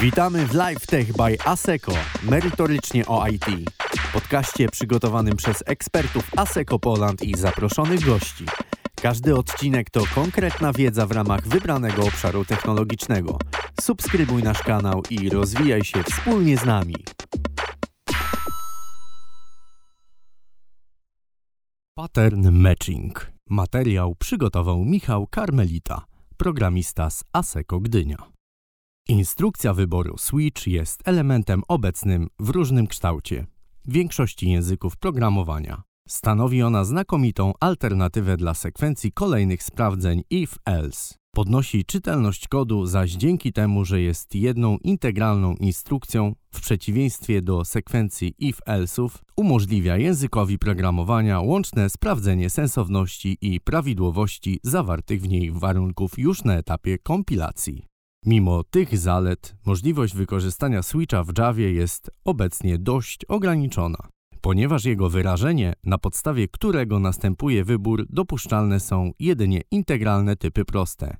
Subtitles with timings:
[0.00, 3.44] Witamy w Live Tech by ASECO, merytorycznie o IT.
[4.12, 8.44] Podcaście przygotowanym przez ekspertów ASECO Poland i zaproszonych gości.
[9.02, 13.38] Każdy odcinek to konkretna wiedza w ramach wybranego obszaru technologicznego.
[13.80, 16.94] Subskrybuj nasz kanał i rozwijaj się wspólnie z nami.
[21.94, 23.30] Pattern Matching.
[23.50, 26.04] Materiał przygotował Michał Karmelita,
[26.40, 28.16] programista z ASECO Gdynia.
[29.08, 33.46] Instrukcja wyboru switch jest elementem obecnym w różnym kształcie
[33.84, 35.82] w większości języków programowania.
[36.08, 41.19] Stanowi ona znakomitą alternatywę dla sekwencji kolejnych sprawdzeń if-else.
[41.34, 48.34] Podnosi czytelność kodu, zaś dzięki temu, że jest jedną integralną instrukcją, w przeciwieństwie do sekwencji
[48.38, 56.56] if-else'ów, umożliwia językowi programowania łączne sprawdzenie sensowności i prawidłowości zawartych w niej warunków już na
[56.56, 57.86] etapie kompilacji.
[58.26, 64.08] Mimo tych zalet, możliwość wykorzystania switcha w Javie jest obecnie dość ograniczona,
[64.40, 71.16] ponieważ jego wyrażenie, na podstawie którego następuje wybór, dopuszczalne są jedynie integralne typy proste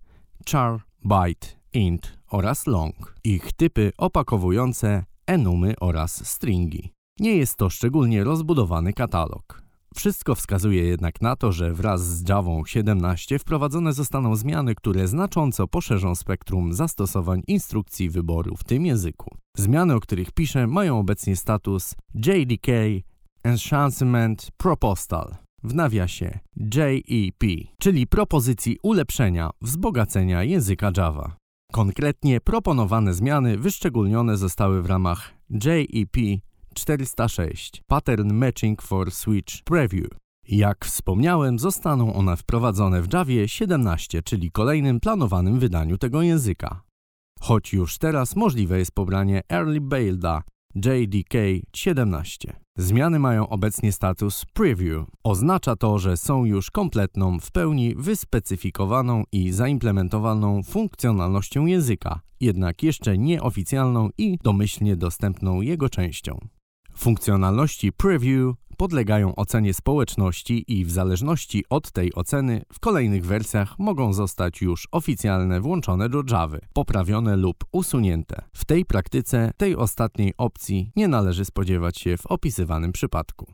[0.50, 3.14] char, byte, int oraz long.
[3.24, 6.92] Ich typy opakowujące enumy oraz stringi.
[7.20, 9.62] Nie jest to szczególnie rozbudowany katalog.
[9.94, 15.68] Wszystko wskazuje jednak na to, że wraz z Java 17 wprowadzone zostaną zmiany, które znacząco
[15.68, 19.36] poszerzą spektrum zastosowań instrukcji wyboru w tym języku.
[19.56, 22.66] Zmiany, o których piszę, mają obecnie status JDK
[23.44, 27.44] Enhancement Proposal w nawiasie JEP,
[27.78, 31.36] czyli propozycji ulepszenia, wzbogacenia języka Java.
[31.72, 36.16] Konkretnie proponowane zmiany wyszczególnione zostały w ramach JEP
[36.74, 40.08] 406 Pattern Matching for Switch Preview.
[40.48, 46.82] Jak wspomniałem, zostaną one wprowadzone w Javie 17, czyli kolejnym planowanym wydaniu tego języka.
[47.40, 50.42] Choć już teraz możliwe jest pobranie Early Builda
[50.74, 51.34] JDK
[51.76, 52.59] 17.
[52.80, 55.06] Zmiany mają obecnie status Preview.
[55.24, 63.18] Oznacza to, że są już kompletną, w pełni wyspecyfikowaną i zaimplementowaną funkcjonalnością języka, jednak jeszcze
[63.18, 66.38] nieoficjalną i domyślnie dostępną jego częścią.
[66.96, 74.12] Funkcjonalności preview podlegają ocenie społeczności i w zależności od tej oceny w kolejnych wersjach mogą
[74.12, 78.42] zostać już oficjalne włączone do Java, poprawione lub usunięte.
[78.52, 83.52] W tej praktyce tej ostatniej opcji nie należy spodziewać się w opisywanym przypadku.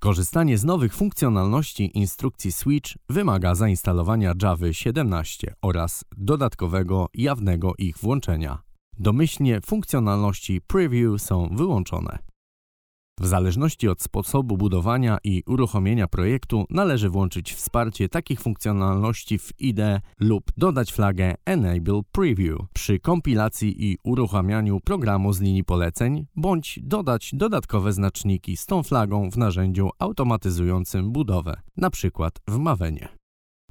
[0.00, 8.62] Korzystanie z nowych funkcjonalności instrukcji Switch wymaga zainstalowania Java 17 oraz dodatkowego jawnego ich włączenia.
[8.98, 12.29] Domyślnie funkcjonalności preview są wyłączone.
[13.20, 20.00] W zależności od sposobu budowania i uruchomienia projektu należy włączyć wsparcie takich funkcjonalności w IDE
[20.20, 27.30] lub dodać flagę Enable Preview przy kompilacji i uruchamianiu programu z linii poleceń, bądź dodać
[27.34, 32.28] dodatkowe znaczniki z tą flagą w narzędziu automatyzującym budowę, np.
[32.48, 33.08] w Mavenie.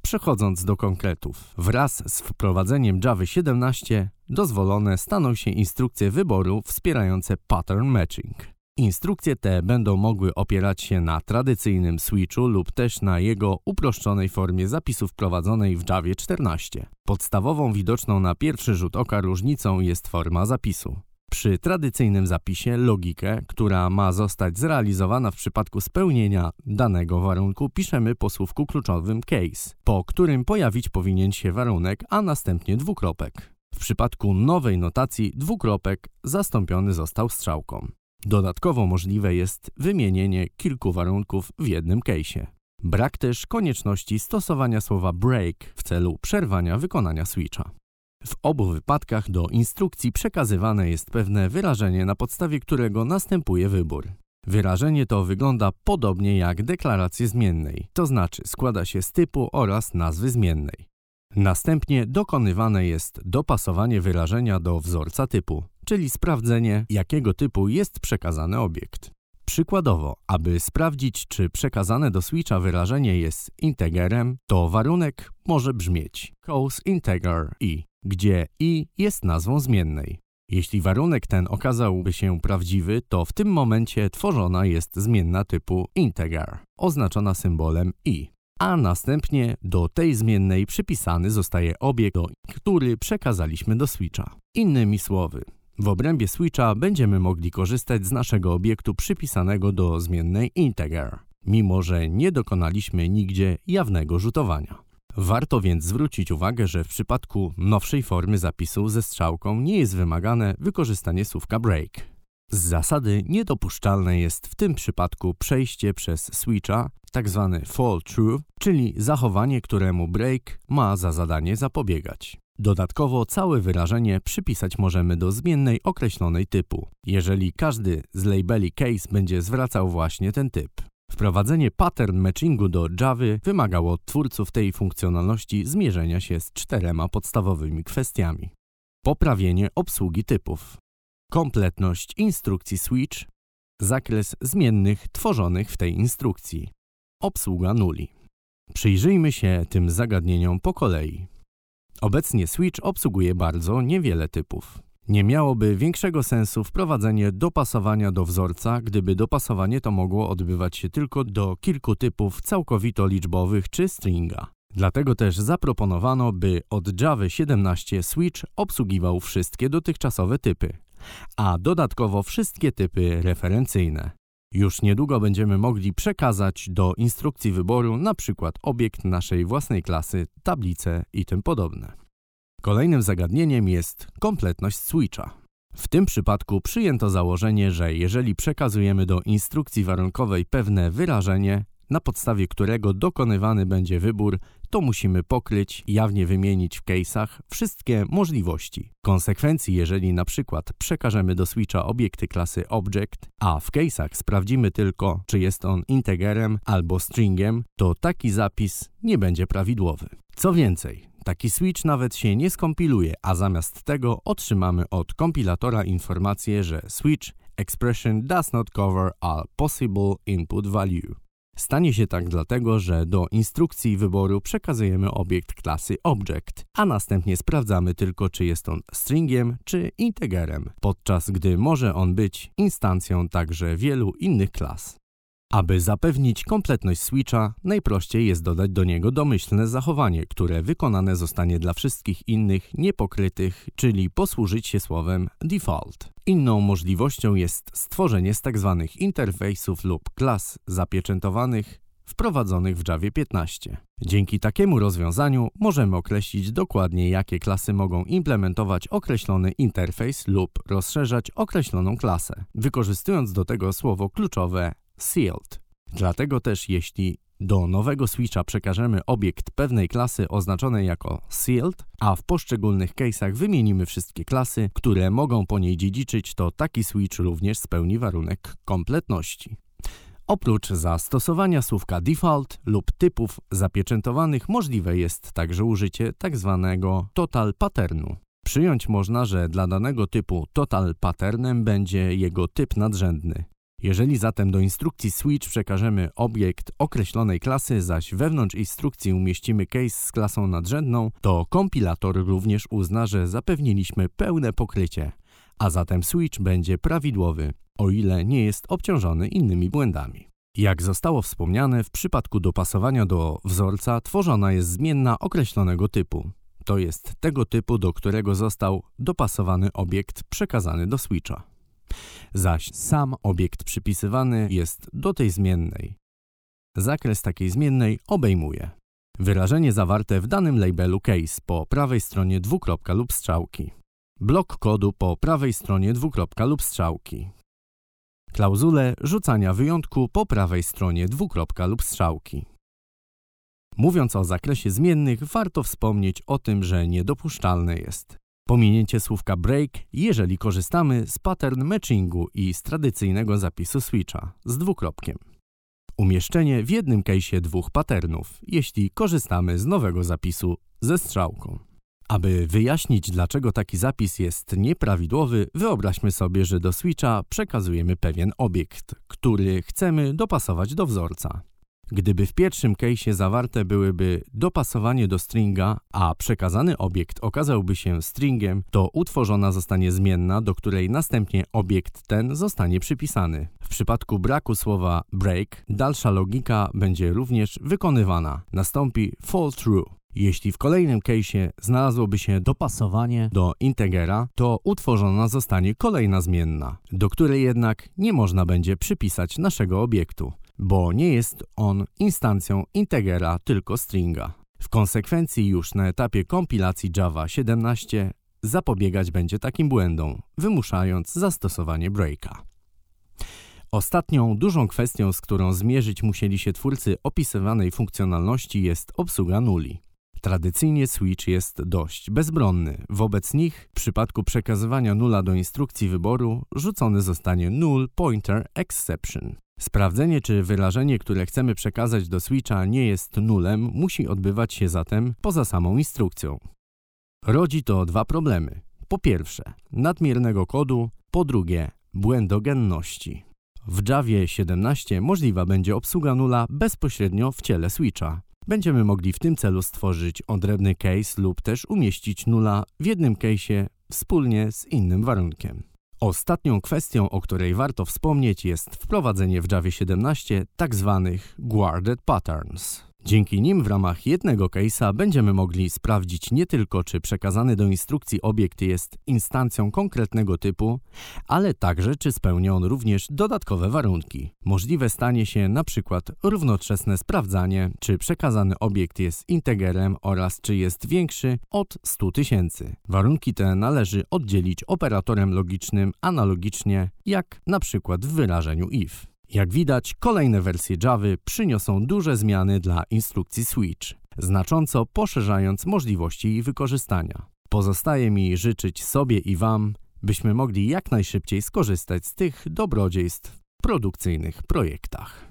[0.02, 7.86] Przechodząc do konkretów, wraz z wprowadzeniem Java 17 dozwolone staną się instrukcje wyboru wspierające pattern
[7.86, 8.49] matching.
[8.80, 14.68] Instrukcje te będą mogły opierać się na tradycyjnym switchu lub też na jego uproszczonej formie
[14.68, 16.86] zapisu wprowadzonej w Java 14.
[17.06, 20.96] Podstawową widoczną na pierwszy rzut oka różnicą jest forma zapisu.
[21.30, 28.30] Przy tradycyjnym zapisie logikę, która ma zostać zrealizowana w przypadku spełnienia danego warunku, piszemy po
[28.30, 33.54] słówku kluczowym case, po którym pojawić powinien się warunek, a następnie dwukropek.
[33.74, 37.99] W przypadku nowej notacji dwukropek zastąpiony został strzałką.
[38.26, 42.46] Dodatkowo możliwe jest wymienienie kilku warunków w jednym case'ie.
[42.82, 47.70] Brak też konieczności stosowania słowa break w celu przerwania wykonania switcha.
[48.26, 54.08] W obu wypadkach do instrukcji przekazywane jest pewne wyrażenie, na podstawie którego następuje wybór.
[54.46, 60.30] Wyrażenie to wygląda podobnie jak deklarację zmiennej, to znaczy składa się z typu oraz nazwy
[60.30, 60.88] zmiennej.
[61.36, 69.10] Następnie dokonywane jest dopasowanie wyrażenia do wzorca typu, czyli sprawdzenie, jakiego typu jest przekazany obiekt.
[69.44, 76.82] Przykładowo, aby sprawdzić, czy przekazane do switcha wyrażenie jest integerem, to warunek może brzmieć cause
[76.84, 80.18] integer i, gdzie i jest nazwą zmiennej.
[80.50, 86.58] Jeśli warunek ten okazałby się prawdziwy, to w tym momencie tworzona jest zmienna typu integer,
[86.78, 92.16] oznaczona symbolem i a następnie do tej zmiennej przypisany zostaje obiekt,
[92.48, 94.36] który przekazaliśmy do switcha.
[94.54, 95.44] Innymi słowy,
[95.80, 102.08] w obrębie switcha będziemy mogli korzystać z naszego obiektu przypisanego do zmiennej integer, mimo że
[102.08, 104.78] nie dokonaliśmy nigdzie jawnego rzutowania.
[105.16, 110.54] Warto więc zwrócić uwagę, że w przypadku nowszej formy zapisu ze strzałką nie jest wymagane
[110.58, 111.90] wykorzystanie słówka break.
[112.50, 117.50] Z zasady niedopuszczalne jest w tym przypadku przejście przez switcha, tzw.
[117.52, 122.38] Tak fall through, czyli zachowanie, któremu break ma za zadanie zapobiegać.
[122.62, 129.42] Dodatkowo całe wyrażenie przypisać możemy do zmiennej określonej typu, jeżeli każdy z labeli case będzie
[129.42, 130.70] zwracał właśnie ten typ.
[131.10, 137.84] Wprowadzenie pattern matchingu do Java wymagało od twórców tej funkcjonalności zmierzenia się z czterema podstawowymi
[137.84, 138.50] kwestiami.
[139.04, 140.76] Poprawienie obsługi typów,
[141.30, 143.18] kompletność instrukcji switch,
[143.82, 146.70] zakres zmiennych tworzonych w tej instrukcji,
[147.22, 148.08] obsługa nuli.
[148.74, 151.26] Przyjrzyjmy się tym zagadnieniom po kolei.
[152.00, 154.78] Obecnie switch obsługuje bardzo niewiele typów.
[155.08, 161.24] Nie miałoby większego sensu wprowadzenie dopasowania do wzorca, gdyby dopasowanie to mogło odbywać się tylko
[161.24, 164.46] do kilku typów całkowito liczbowych czy stringa.
[164.74, 170.76] Dlatego też zaproponowano, by od Java 17 Switch obsługiwał wszystkie dotychczasowe typy,
[171.36, 174.19] a dodatkowo wszystkie typy referencyjne.
[174.54, 181.02] Już niedługo będziemy mogli przekazać do instrukcji wyboru na przykład obiekt naszej własnej klasy, tablice
[181.12, 181.92] i tym podobne.
[182.62, 185.40] Kolejnym zagadnieniem jest kompletność switcha.
[185.74, 192.48] W tym przypadku przyjęto założenie, że jeżeli przekazujemy do instrukcji warunkowej pewne wyrażenie, na podstawie
[192.48, 194.38] którego dokonywany będzie wybór,
[194.70, 198.90] to musimy pokryć, jawnie wymienić w case'ach wszystkie możliwości.
[199.04, 205.22] Konsekwencji, jeżeli na przykład przekażemy do switcha obiekty klasy object, a w case'ach sprawdzimy tylko,
[205.26, 210.08] czy jest on integerem albo stringiem, to taki zapis nie będzie prawidłowy.
[210.36, 216.64] Co więcej, taki switch nawet się nie skompiluje, a zamiast tego otrzymamy od kompilatora informację,
[216.64, 221.14] że switch expression does not cover all possible input value.
[221.56, 227.94] Stanie się tak dlatego, że do instrukcji wyboru przekazujemy obiekt klasy object, a następnie sprawdzamy
[227.94, 234.12] tylko, czy jest on stringiem czy integerem, podczas gdy może on być instancją także wielu
[234.14, 234.99] innych klas.
[235.52, 241.72] Aby zapewnić kompletność switcha, najprościej jest dodać do niego domyślne zachowanie, które wykonane zostanie dla
[241.72, 246.12] wszystkich innych niepokrytych, czyli posłużyć się słowem default.
[246.26, 248.76] Inną możliwością jest stworzenie z tzw.
[248.80, 253.76] Tak interfejsów lub klas zapieczętowanych wprowadzonych w Java 15.
[254.00, 261.96] Dzięki takiemu rozwiązaniu możemy określić dokładnie, jakie klasy mogą implementować określony interfejs lub rozszerzać określoną
[261.96, 265.60] klasę, wykorzystując do tego słowo kluczowe sealed.
[265.92, 272.22] Dlatego też jeśli do nowego switcha przekażemy obiekt pewnej klasy oznaczonej jako sealed, a w
[272.22, 277.98] poszczególnych case'ach wymienimy wszystkie klasy, które mogą po niej dziedziczyć, to taki switch również spełni
[277.98, 279.56] warunek kompletności.
[280.26, 286.58] Oprócz zastosowania słówka default lub typów zapieczętowanych możliwe jest także użycie tzw.
[286.62, 286.80] Tak
[287.14, 288.16] total patternu.
[288.44, 293.44] Przyjąć można, że dla danego typu total patternem będzie jego typ nadrzędny.
[293.82, 300.12] Jeżeli zatem do instrukcji switch przekażemy obiekt określonej klasy, zaś wewnątrz instrukcji umieścimy case z
[300.12, 305.12] klasą nadrzędną, to kompilator również uzna, że zapewniliśmy pełne pokrycie,
[305.58, 310.28] a zatem switch będzie prawidłowy, o ile nie jest obciążony innymi błędami.
[310.56, 316.30] Jak zostało wspomniane, w przypadku dopasowania do wzorca tworzona jest zmienna określonego typu.
[316.64, 321.49] To jest tego typu, do którego został dopasowany obiekt przekazany do switcha
[322.34, 325.96] zaś sam obiekt przypisywany jest do tej zmiennej.
[326.76, 328.70] Zakres takiej zmiennej obejmuje
[329.20, 333.70] wyrażenie zawarte w danym labelu case po prawej stronie dwukropka lub strzałki,
[334.20, 337.28] blok kodu po prawej stronie dwukropka lub strzałki,
[338.32, 342.46] klauzulę rzucania wyjątku po prawej stronie dwukropka lub strzałki.
[343.76, 348.18] Mówiąc o zakresie zmiennych, warto wspomnieć o tym, że niedopuszczalne jest
[348.50, 355.16] Pominięcie słówka break, jeżeli korzystamy z pattern matchingu i z tradycyjnego zapisu switcha z dwukropkiem.
[355.96, 361.58] Umieszczenie w jednym case'ie dwóch patternów, jeśli korzystamy z nowego zapisu ze strzałką.
[362.08, 368.94] Aby wyjaśnić, dlaczego taki zapis jest nieprawidłowy, wyobraźmy sobie, że do switcha przekazujemy pewien obiekt,
[369.08, 371.42] który chcemy dopasować do wzorca.
[371.92, 378.62] Gdyby w pierwszym case'ie zawarte byłyby dopasowanie do stringa, a przekazany obiekt okazałby się stringiem,
[378.70, 383.48] to utworzona zostanie zmienna, do której następnie obiekt ten zostanie przypisany.
[383.62, 388.42] W przypadku braku słowa break, dalsza logika będzie również wykonywana.
[388.52, 390.00] Nastąpi fall through.
[390.14, 397.08] Jeśli w kolejnym case'ie znalazłoby się dopasowanie do integera, to utworzona zostanie kolejna zmienna, do
[397.08, 403.76] której jednak nie można będzie przypisać naszego obiektu bo nie jest on instancją integera, tylko
[403.76, 404.32] stringa.
[404.62, 408.10] W konsekwencji już na etapie kompilacji Java 17
[408.42, 412.42] zapobiegać będzie takim błędom, wymuszając zastosowanie breaka.
[413.72, 419.78] Ostatnią dużą kwestią, z którą zmierzyć musieli się twórcy opisywanej funkcjonalności jest obsługa nuli.
[420.20, 422.84] Tradycyjnie switch jest dość bezbronny.
[422.90, 429.36] Wobec nich, w przypadku przekazywania nula do instrukcji wyboru, rzucony zostanie null pointer exception.
[429.60, 435.14] Sprawdzenie, czy wyrażenie, które chcemy przekazać do switcha nie jest nulem, musi odbywać się zatem
[435.20, 436.38] poza samą instrukcją.
[437.26, 438.60] Rodzi to dwa problemy.
[438.88, 443.24] Po pierwsze, nadmiernego kodu, po drugie, błędogenności.
[443.66, 448.22] W Javie 17 możliwa będzie obsługa nula bezpośrednio w ciele switcha.
[448.48, 453.66] Będziemy mogli w tym celu stworzyć odrębny case lub też umieścić nula w jednym case'ie
[453.90, 455.69] wspólnie z innym warunkiem.
[456.00, 461.10] Ostatnią kwestią, o której warto wspomnieć jest wprowadzenie w Javie 17 tzw.
[461.12, 462.89] Tak guarded patterns.
[463.04, 468.22] Dzięki nim w ramach jednego case'a będziemy mogli sprawdzić nie tylko, czy przekazany do instrukcji
[468.22, 470.80] obiekt jest instancją konkretnego typu,
[471.28, 474.30] ale także, czy spełnia on również dodatkowe warunki.
[474.44, 481.38] Możliwe stanie się przykład równoczesne sprawdzanie, czy przekazany obiekt jest integerem oraz czy jest większy
[481.50, 482.76] od 100 tysięcy.
[482.88, 489.10] Warunki te należy oddzielić operatorem logicznym analogicznie jak przykład w wyrażeniu if.
[489.32, 496.42] Jak widać, kolejne wersje Java przyniosą duże zmiany dla instrukcji Switch, znacząco poszerzając możliwości jej
[496.42, 497.26] wykorzystania.
[497.48, 503.62] Pozostaje mi życzyć sobie i Wam, byśmy mogli jak najszybciej skorzystać z tych dobrodziejstw w
[503.62, 505.30] produkcyjnych projektach.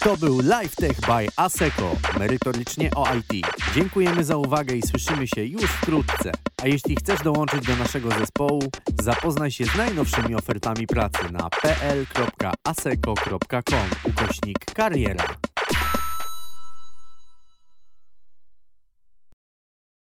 [0.00, 3.46] To był LifeTech by ASECO, merytorycznie o IT.
[3.74, 6.32] Dziękujemy za uwagę i słyszymy się już wkrótce.
[6.62, 8.62] A jeśli chcesz dołączyć do naszego zespołu,
[9.02, 12.92] zapoznaj się z najnowszymi ofertami pracy na pl.aseco.com
[14.04, 15.24] ukośnik kariera.